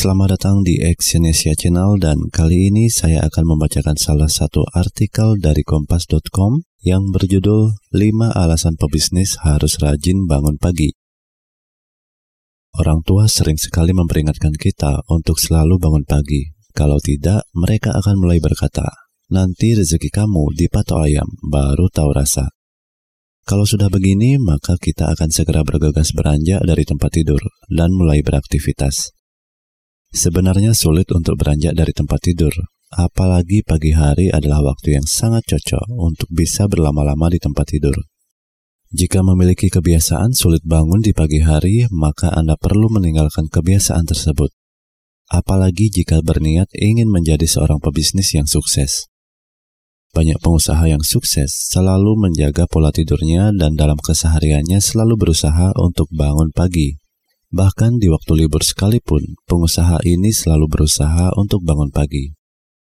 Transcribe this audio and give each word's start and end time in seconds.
Selamat 0.00 0.40
datang 0.40 0.64
di 0.64 0.80
Exyonesia 0.80 1.52
Channel 1.52 2.00
dan 2.00 2.32
kali 2.32 2.72
ini 2.72 2.88
saya 2.88 3.20
akan 3.28 3.52
membacakan 3.52 4.00
salah 4.00 4.32
satu 4.32 4.64
artikel 4.72 5.36
dari 5.36 5.60
kompas.com 5.60 6.64
yang 6.80 7.12
berjudul 7.12 7.76
5 7.92 8.32
alasan 8.32 8.80
pebisnis 8.80 9.36
harus 9.44 9.76
rajin 9.76 10.24
bangun 10.24 10.56
pagi. 10.56 10.96
Orang 12.80 13.04
tua 13.04 13.28
sering 13.28 13.60
sekali 13.60 13.92
memperingatkan 13.92 14.56
kita 14.56 15.04
untuk 15.12 15.36
selalu 15.36 15.76
bangun 15.76 16.08
pagi. 16.08 16.48
Kalau 16.72 16.96
tidak, 16.96 17.44
mereka 17.52 17.92
akan 17.92 18.24
mulai 18.24 18.40
berkata, 18.40 18.88
nanti 19.28 19.76
rezeki 19.76 20.08
kamu 20.08 20.56
dipatok 20.56 21.12
ayam, 21.12 21.28
baru 21.44 21.92
tahu 21.92 22.16
rasa. 22.16 22.48
Kalau 23.44 23.68
sudah 23.68 23.92
begini, 23.92 24.40
maka 24.40 24.80
kita 24.80 25.12
akan 25.12 25.28
segera 25.28 25.60
bergegas 25.60 26.16
beranjak 26.16 26.64
dari 26.64 26.88
tempat 26.88 27.20
tidur 27.20 27.44
dan 27.68 27.92
mulai 27.92 28.24
beraktivitas. 28.24 29.19
Sebenarnya 30.10 30.74
sulit 30.74 31.06
untuk 31.14 31.38
beranjak 31.38 31.70
dari 31.78 31.94
tempat 31.94 32.18
tidur, 32.18 32.50
apalagi 32.90 33.62
pagi 33.62 33.94
hari 33.94 34.26
adalah 34.26 34.74
waktu 34.74 34.98
yang 34.98 35.06
sangat 35.06 35.46
cocok 35.46 35.86
untuk 35.86 36.26
bisa 36.34 36.66
berlama-lama 36.66 37.30
di 37.30 37.38
tempat 37.38 37.70
tidur. 37.70 37.94
Jika 38.90 39.22
memiliki 39.22 39.70
kebiasaan 39.70 40.34
sulit 40.34 40.66
bangun 40.66 40.98
di 40.98 41.14
pagi 41.14 41.38
hari, 41.38 41.86
maka 41.94 42.34
Anda 42.34 42.58
perlu 42.58 42.90
meninggalkan 42.90 43.46
kebiasaan 43.46 44.02
tersebut. 44.02 44.50
Apalagi 45.30 45.94
jika 45.94 46.26
berniat 46.26 46.74
ingin 46.74 47.06
menjadi 47.06 47.46
seorang 47.46 47.78
pebisnis 47.78 48.34
yang 48.34 48.50
sukses. 48.50 49.06
Banyak 50.10 50.42
pengusaha 50.42 50.90
yang 50.90 51.06
sukses 51.06 51.70
selalu 51.70 52.18
menjaga 52.18 52.66
pola 52.66 52.90
tidurnya 52.90 53.54
dan 53.54 53.78
dalam 53.78 53.94
kesehariannya 54.02 54.82
selalu 54.82 55.14
berusaha 55.14 55.70
untuk 55.78 56.10
bangun 56.10 56.50
pagi 56.50 56.99
Bahkan 57.50 57.98
di 57.98 58.06
waktu 58.06 58.46
libur 58.46 58.62
sekalipun, 58.62 59.34
pengusaha 59.50 59.98
ini 60.06 60.30
selalu 60.30 60.70
berusaha 60.70 61.34
untuk 61.34 61.66
bangun 61.66 61.90
pagi. 61.90 62.30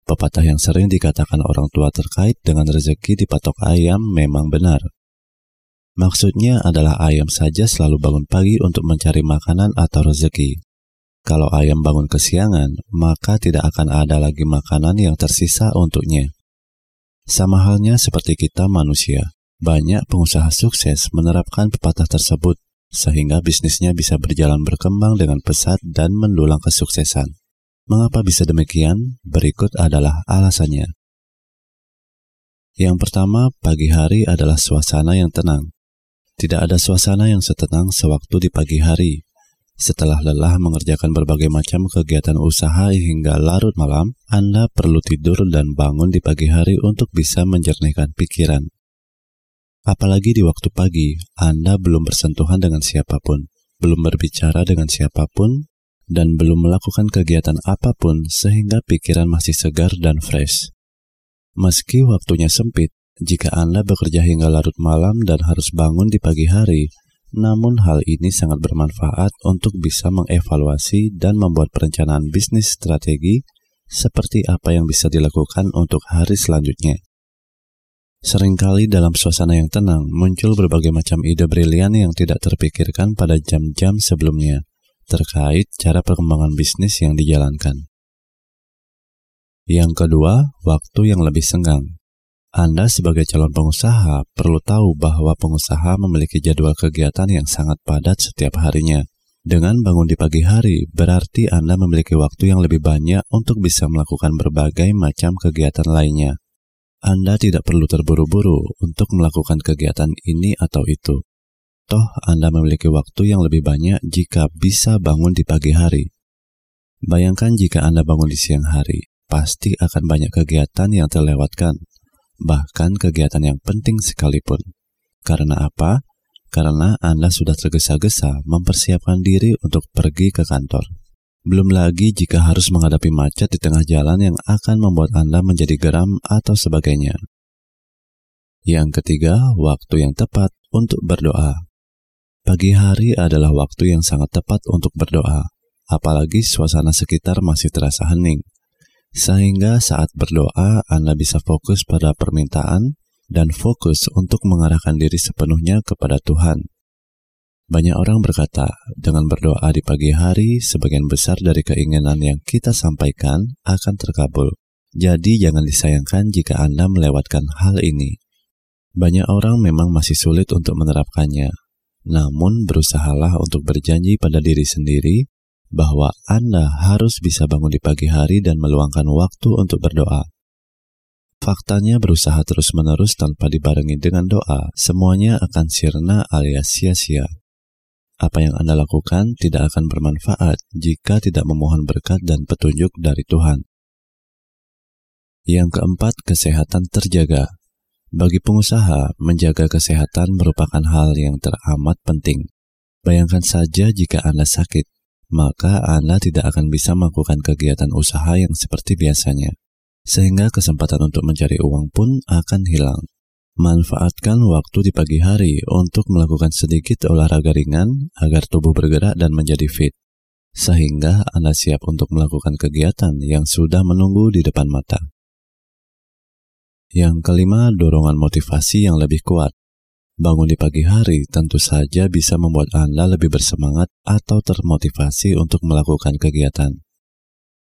Pepatah 0.08 0.48
yang 0.48 0.56
sering 0.56 0.88
dikatakan 0.88 1.44
orang 1.44 1.68
tua 1.68 1.92
terkait 1.92 2.40
dengan 2.40 2.64
rezeki 2.64 3.20
di 3.20 3.24
patok 3.28 3.52
ayam 3.60 4.00
memang 4.00 4.48
benar. 4.48 4.80
Maksudnya 6.00 6.64
adalah 6.64 6.96
ayam 7.04 7.28
saja 7.28 7.68
selalu 7.68 8.00
bangun 8.00 8.24
pagi 8.24 8.56
untuk 8.56 8.88
mencari 8.88 9.20
makanan 9.20 9.76
atau 9.76 10.08
rezeki. 10.08 10.64
Kalau 11.20 11.52
ayam 11.52 11.84
bangun 11.84 12.08
kesiangan, 12.08 12.80
maka 12.96 13.36
tidak 13.36 13.68
akan 13.74 13.92
ada 13.92 14.16
lagi 14.16 14.48
makanan 14.48 14.96
yang 14.96 15.20
tersisa 15.20 15.68
untuknya. 15.76 16.32
Sama 17.28 17.60
halnya 17.60 18.00
seperti 18.00 18.40
kita 18.40 18.72
manusia, 18.72 19.36
banyak 19.60 20.06
pengusaha 20.08 20.48
sukses 20.48 21.12
menerapkan 21.12 21.68
pepatah 21.68 22.08
tersebut 22.08 22.56
sehingga 22.92 23.42
bisnisnya 23.42 23.92
bisa 23.92 24.16
berjalan 24.16 24.62
berkembang 24.62 25.18
dengan 25.18 25.42
pesat 25.42 25.78
dan 25.84 26.14
mendulang 26.14 26.62
kesuksesan. 26.62 27.36
Mengapa 27.86 28.26
bisa 28.26 28.42
demikian? 28.42 29.22
Berikut 29.22 29.70
adalah 29.78 30.26
alasannya. 30.26 30.90
Yang 32.76 32.96
pertama, 33.08 33.48
pagi 33.64 33.88
hari 33.88 34.28
adalah 34.28 34.60
suasana 34.60 35.16
yang 35.16 35.32
tenang. 35.32 35.72
Tidak 36.36 36.60
ada 36.60 36.76
suasana 36.76 37.32
yang 37.32 37.40
setenang 37.40 37.88
sewaktu 37.88 38.36
di 38.36 38.50
pagi 38.52 38.84
hari. 38.84 39.24
Setelah 39.76 40.20
lelah 40.20 40.60
mengerjakan 40.60 41.12
berbagai 41.16 41.48
macam 41.48 41.88
kegiatan 41.88 42.36
usaha 42.36 42.92
hingga 42.92 43.40
larut 43.40 43.72
malam, 43.80 44.12
Anda 44.28 44.68
perlu 44.68 45.00
tidur 45.00 45.40
dan 45.48 45.72
bangun 45.72 46.12
di 46.12 46.20
pagi 46.20 46.52
hari 46.52 46.76
untuk 46.80 47.08
bisa 47.12 47.48
menjernihkan 47.48 48.12
pikiran. 48.12 48.68
Apalagi 49.86 50.34
di 50.34 50.42
waktu 50.42 50.66
pagi, 50.74 51.14
Anda 51.38 51.78
belum 51.78 52.10
bersentuhan 52.10 52.58
dengan 52.58 52.82
siapa 52.82 53.22
pun, 53.22 53.46
belum 53.78 54.02
berbicara 54.02 54.66
dengan 54.66 54.90
siapa 54.90 55.30
pun, 55.30 55.70
dan 56.10 56.34
belum 56.34 56.66
melakukan 56.66 57.06
kegiatan 57.06 57.54
apa 57.62 57.94
pun 57.94 58.26
sehingga 58.26 58.82
pikiran 58.82 59.30
masih 59.30 59.54
segar 59.54 59.94
dan 60.02 60.18
fresh. 60.18 60.74
Meski 61.54 62.02
waktunya 62.02 62.50
sempit, 62.50 62.90
jika 63.22 63.54
Anda 63.54 63.86
bekerja 63.86 64.26
hingga 64.26 64.50
larut 64.50 64.74
malam 64.74 65.22
dan 65.22 65.38
harus 65.46 65.70
bangun 65.70 66.10
di 66.10 66.18
pagi 66.18 66.50
hari, 66.50 66.90
namun 67.30 67.78
hal 67.86 68.02
ini 68.10 68.34
sangat 68.34 68.58
bermanfaat 68.58 69.30
untuk 69.46 69.70
bisa 69.78 70.10
mengevaluasi 70.10 71.14
dan 71.14 71.38
membuat 71.38 71.70
perencanaan 71.70 72.26
bisnis 72.34 72.74
strategi 72.74 73.46
seperti 73.86 74.42
apa 74.50 74.74
yang 74.74 74.82
bisa 74.82 75.06
dilakukan 75.06 75.70
untuk 75.78 76.02
hari 76.10 76.34
selanjutnya. 76.34 76.98
Seringkali 78.24 78.88
dalam 78.88 79.12
suasana 79.12 79.56
yang 79.56 79.68
tenang 79.68 80.08
muncul 80.08 80.56
berbagai 80.56 80.94
macam 80.94 81.20
ide 81.26 81.44
brilian 81.44 81.92
yang 81.92 82.12
tidak 82.16 82.40
terpikirkan 82.40 83.12
pada 83.12 83.36
jam-jam 83.36 84.00
sebelumnya 84.00 84.64
terkait 85.06 85.70
cara 85.78 86.02
perkembangan 86.02 86.52
bisnis 86.58 86.98
yang 87.00 87.14
dijalankan. 87.14 87.86
Yang 89.66 90.06
kedua, 90.06 90.54
waktu 90.62 91.10
yang 91.10 91.22
lebih 91.26 91.42
senggang. 91.42 91.98
Anda 92.54 92.88
sebagai 92.88 93.26
calon 93.28 93.52
pengusaha 93.52 94.24
perlu 94.32 94.62
tahu 94.62 94.94
bahwa 94.96 95.34
pengusaha 95.36 95.98
memiliki 96.00 96.40
jadwal 96.40 96.72
kegiatan 96.72 97.28
yang 97.28 97.44
sangat 97.44 97.76
padat 97.84 98.16
setiap 98.16 98.56
harinya. 98.62 99.04
Dengan 99.46 99.78
bangun 99.84 100.10
di 100.10 100.16
pagi 100.18 100.42
hari, 100.42 100.88
berarti 100.90 101.46
Anda 101.52 101.78
memiliki 101.78 102.18
waktu 102.18 102.50
yang 102.50 102.64
lebih 102.64 102.82
banyak 102.82 103.22
untuk 103.30 103.62
bisa 103.62 103.86
melakukan 103.86 104.34
berbagai 104.34 104.90
macam 104.96 105.36
kegiatan 105.38 105.86
lainnya. 105.86 106.40
Anda 107.04 107.36
tidak 107.36 107.68
perlu 107.68 107.84
terburu-buru 107.84 108.80
untuk 108.80 109.12
melakukan 109.12 109.60
kegiatan 109.60 110.08
ini 110.24 110.56
atau 110.56 110.82
itu. 110.88 111.20
Toh, 111.86 112.06
Anda 112.26 112.50
memiliki 112.50 112.90
waktu 112.90 113.30
yang 113.30 113.46
lebih 113.46 113.62
banyak 113.62 114.02
jika 114.02 114.50
bisa 114.50 114.98
bangun 114.98 115.36
di 115.36 115.46
pagi 115.46 115.70
hari. 115.70 116.10
Bayangkan 117.04 117.54
jika 117.54 117.84
Anda 117.84 118.02
bangun 118.02 118.26
di 118.26 118.38
siang 118.40 118.66
hari, 118.66 119.06
pasti 119.30 119.76
akan 119.78 120.08
banyak 120.08 120.32
kegiatan 120.34 120.90
yang 120.90 121.06
terlewatkan, 121.06 121.78
bahkan 122.42 122.96
kegiatan 122.98 123.44
yang 123.44 123.58
penting 123.62 124.02
sekalipun. 124.02 124.58
Karena 125.22 125.68
apa? 125.68 126.02
Karena 126.50 126.98
Anda 126.98 127.28
sudah 127.30 127.54
tergesa-gesa 127.54 128.42
mempersiapkan 128.48 129.20
diri 129.20 129.54
untuk 129.60 129.86
pergi 129.92 130.32
ke 130.32 130.42
kantor. 130.42 131.05
Belum 131.46 131.70
lagi 131.70 132.10
jika 132.10 132.42
harus 132.42 132.74
menghadapi 132.74 133.06
macet 133.14 133.46
di 133.54 133.62
tengah 133.62 133.86
jalan 133.86 134.18
yang 134.18 134.34
akan 134.50 134.82
membuat 134.82 135.14
Anda 135.14 135.46
menjadi 135.46 135.78
geram 135.78 136.18
atau 136.26 136.58
sebagainya. 136.58 137.14
Yang 138.66 138.98
ketiga, 138.98 139.54
waktu 139.54 140.02
yang 140.02 140.10
tepat 140.10 140.50
untuk 140.74 140.98
berdoa. 141.06 141.70
Pagi 142.42 142.74
hari 142.74 143.14
adalah 143.14 143.54
waktu 143.54 143.94
yang 143.94 144.02
sangat 144.02 144.34
tepat 144.34 144.66
untuk 144.66 144.90
berdoa, 144.98 145.46
apalagi 145.86 146.42
suasana 146.42 146.90
sekitar 146.90 147.38
masih 147.46 147.70
terasa 147.70 148.10
hening. 148.10 148.42
Sehingga 149.14 149.78
saat 149.78 150.10
berdoa, 150.18 150.82
Anda 150.90 151.14
bisa 151.14 151.38
fokus 151.38 151.86
pada 151.86 152.10
permintaan 152.18 152.98
dan 153.30 153.54
fokus 153.54 154.10
untuk 154.18 154.42
mengarahkan 154.42 154.98
diri 154.98 155.22
sepenuhnya 155.22 155.78
kepada 155.86 156.18
Tuhan 156.18 156.74
banyak 157.66 157.98
orang 157.98 158.22
berkata, 158.22 158.70
dengan 158.94 159.26
berdoa 159.26 159.74
di 159.74 159.82
pagi 159.82 160.14
hari, 160.14 160.62
sebagian 160.62 161.10
besar 161.10 161.34
dari 161.42 161.66
keinginan 161.66 162.22
yang 162.22 162.38
kita 162.46 162.70
sampaikan 162.70 163.58
akan 163.66 163.94
terkabul. 163.98 164.54
Jadi 164.94 165.42
jangan 165.42 165.66
disayangkan 165.66 166.30
jika 166.30 166.62
Anda 166.62 166.86
melewatkan 166.86 167.42
hal 167.58 167.82
ini. 167.82 168.22
Banyak 168.94 169.26
orang 169.26 169.58
memang 169.58 169.90
masih 169.90 170.14
sulit 170.14 170.46
untuk 170.54 170.78
menerapkannya, 170.78 171.50
namun 172.06 172.70
berusahalah 172.70 173.34
untuk 173.34 173.66
berjanji 173.66 174.14
pada 174.14 174.38
diri 174.38 174.62
sendiri 174.62 175.26
bahwa 175.66 176.14
Anda 176.30 176.70
harus 176.86 177.18
bisa 177.18 177.50
bangun 177.50 177.74
di 177.74 177.82
pagi 177.82 178.06
hari 178.06 178.38
dan 178.40 178.62
meluangkan 178.62 179.10
waktu 179.10 179.50
untuk 179.58 179.82
berdoa. 179.82 180.30
Faktanya 181.42 181.98
berusaha 181.98 182.38
terus-menerus 182.46 183.18
tanpa 183.18 183.50
dibarengi 183.50 183.98
dengan 183.98 184.30
doa, 184.30 184.70
semuanya 184.78 185.36
akan 185.42 185.66
sirna 185.66 186.22
alias 186.30 186.70
sia-sia. 186.70 187.26
Apa 188.16 188.40
yang 188.40 188.56
Anda 188.56 188.72
lakukan 188.80 189.36
tidak 189.36 189.72
akan 189.72 189.92
bermanfaat 189.92 190.56
jika 190.72 191.20
tidak 191.20 191.44
memohon 191.44 191.84
berkat 191.84 192.24
dan 192.24 192.48
petunjuk 192.48 192.88
dari 192.96 193.20
Tuhan. 193.28 193.68
Yang 195.44 195.78
keempat, 195.78 196.24
kesehatan 196.24 196.88
terjaga. 196.88 197.60
Bagi 198.08 198.40
pengusaha, 198.40 199.14
menjaga 199.20 199.68
kesehatan 199.68 200.32
merupakan 200.32 200.80
hal 200.80 201.12
yang 201.14 201.36
teramat 201.36 202.00
penting. 202.08 202.48
Bayangkan 203.04 203.44
saja 203.44 203.92
jika 203.92 204.24
Anda 204.24 204.48
sakit, 204.48 204.88
maka 205.30 205.84
Anda 205.84 206.16
tidak 206.16 206.50
akan 206.54 206.72
bisa 206.72 206.96
melakukan 206.96 207.44
kegiatan 207.44 207.92
usaha 207.92 208.32
yang 208.34 208.56
seperti 208.56 208.96
biasanya, 208.96 209.54
sehingga 210.08 210.48
kesempatan 210.48 211.04
untuk 211.12 211.22
mencari 211.22 211.60
uang 211.60 211.92
pun 211.92 212.24
akan 212.26 212.62
hilang. 212.66 213.04
Manfaatkan 213.56 214.36
waktu 214.44 214.78
di 214.84 214.92
pagi 214.92 215.16
hari 215.24 215.64
untuk 215.64 216.12
melakukan 216.12 216.52
sedikit 216.52 217.08
olahraga 217.08 217.56
ringan 217.56 218.12
agar 218.20 218.44
tubuh 218.44 218.76
bergerak 218.76 219.16
dan 219.16 219.32
menjadi 219.32 219.64
fit, 219.64 219.96
sehingga 220.52 221.24
Anda 221.32 221.56
siap 221.56 221.80
untuk 221.88 222.12
melakukan 222.12 222.60
kegiatan 222.60 223.16
yang 223.24 223.48
sudah 223.48 223.80
menunggu 223.80 224.28
di 224.28 224.44
depan 224.44 224.68
mata. 224.68 225.00
Yang 226.92 227.24
kelima, 227.24 227.72
dorongan 227.72 228.20
motivasi 228.20 228.92
yang 228.92 229.00
lebih 229.00 229.24
kuat. 229.24 229.56
Bangun 230.20 230.52
di 230.52 230.60
pagi 230.60 230.84
hari 230.84 231.24
tentu 231.24 231.56
saja 231.56 232.12
bisa 232.12 232.36
membuat 232.36 232.76
Anda 232.76 233.08
lebih 233.08 233.32
bersemangat 233.32 233.88
atau 234.04 234.44
termotivasi 234.44 235.32
untuk 235.32 235.64
melakukan 235.64 236.20
kegiatan. 236.20 236.84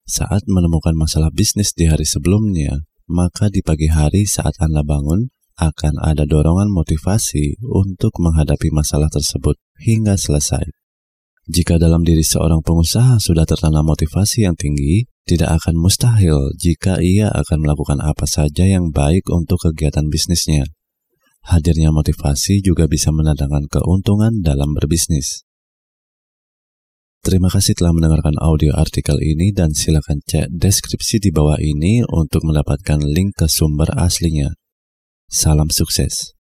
Saat 0.05 0.45
menemukan 0.53 0.93
masalah 0.93 1.33
bisnis 1.33 1.73
di 1.73 1.89
hari 1.89 2.05
sebelumnya, 2.05 2.85
maka 3.09 3.49
di 3.49 3.65
pagi 3.65 3.89
hari 3.89 4.29
saat 4.29 4.53
Anda 4.61 4.85
bangun, 4.85 5.33
akan 5.59 5.99
ada 5.99 6.23
dorongan 6.23 6.71
motivasi 6.71 7.59
untuk 7.67 8.15
menghadapi 8.23 8.71
masalah 8.71 9.11
tersebut 9.11 9.59
hingga 9.83 10.15
selesai. 10.15 10.63
Jika 11.49 11.81
dalam 11.81 12.05
diri 12.05 12.23
seorang 12.23 12.63
pengusaha 12.63 13.19
sudah 13.19 13.43
tertanam 13.49 13.83
motivasi 13.83 14.47
yang 14.47 14.55
tinggi, 14.55 15.09
tidak 15.27 15.61
akan 15.61 15.81
mustahil 15.81 16.53
jika 16.55 17.03
ia 17.03 17.33
akan 17.33 17.65
melakukan 17.65 17.99
apa 18.05 18.29
saja 18.29 18.69
yang 18.69 18.93
baik 18.95 19.27
untuk 19.33 19.57
kegiatan 19.61 20.07
bisnisnya. 20.13 20.69
Hadirnya 21.49 21.89
motivasi 21.89 22.61
juga 22.61 22.85
bisa 22.85 23.09
mendatangkan 23.11 23.67
keuntungan 23.73 24.45
dalam 24.45 24.77
berbisnis. 24.77 25.49
Terima 27.25 27.49
kasih 27.49 27.75
telah 27.75 27.97
mendengarkan 27.97 28.37
audio 28.39 28.77
artikel 28.77 29.17
ini 29.19 29.51
dan 29.51 29.73
silakan 29.73 30.21
cek 30.23 30.53
deskripsi 30.53 31.19
di 31.19 31.31
bawah 31.33 31.57
ini 31.59 32.05
untuk 32.07 32.45
mendapatkan 32.45 33.01
link 33.03 33.41
ke 33.41 33.49
sumber 33.49 33.89
aslinya. 33.97 34.55
Salam 35.31 35.69
sukses. 35.69 36.33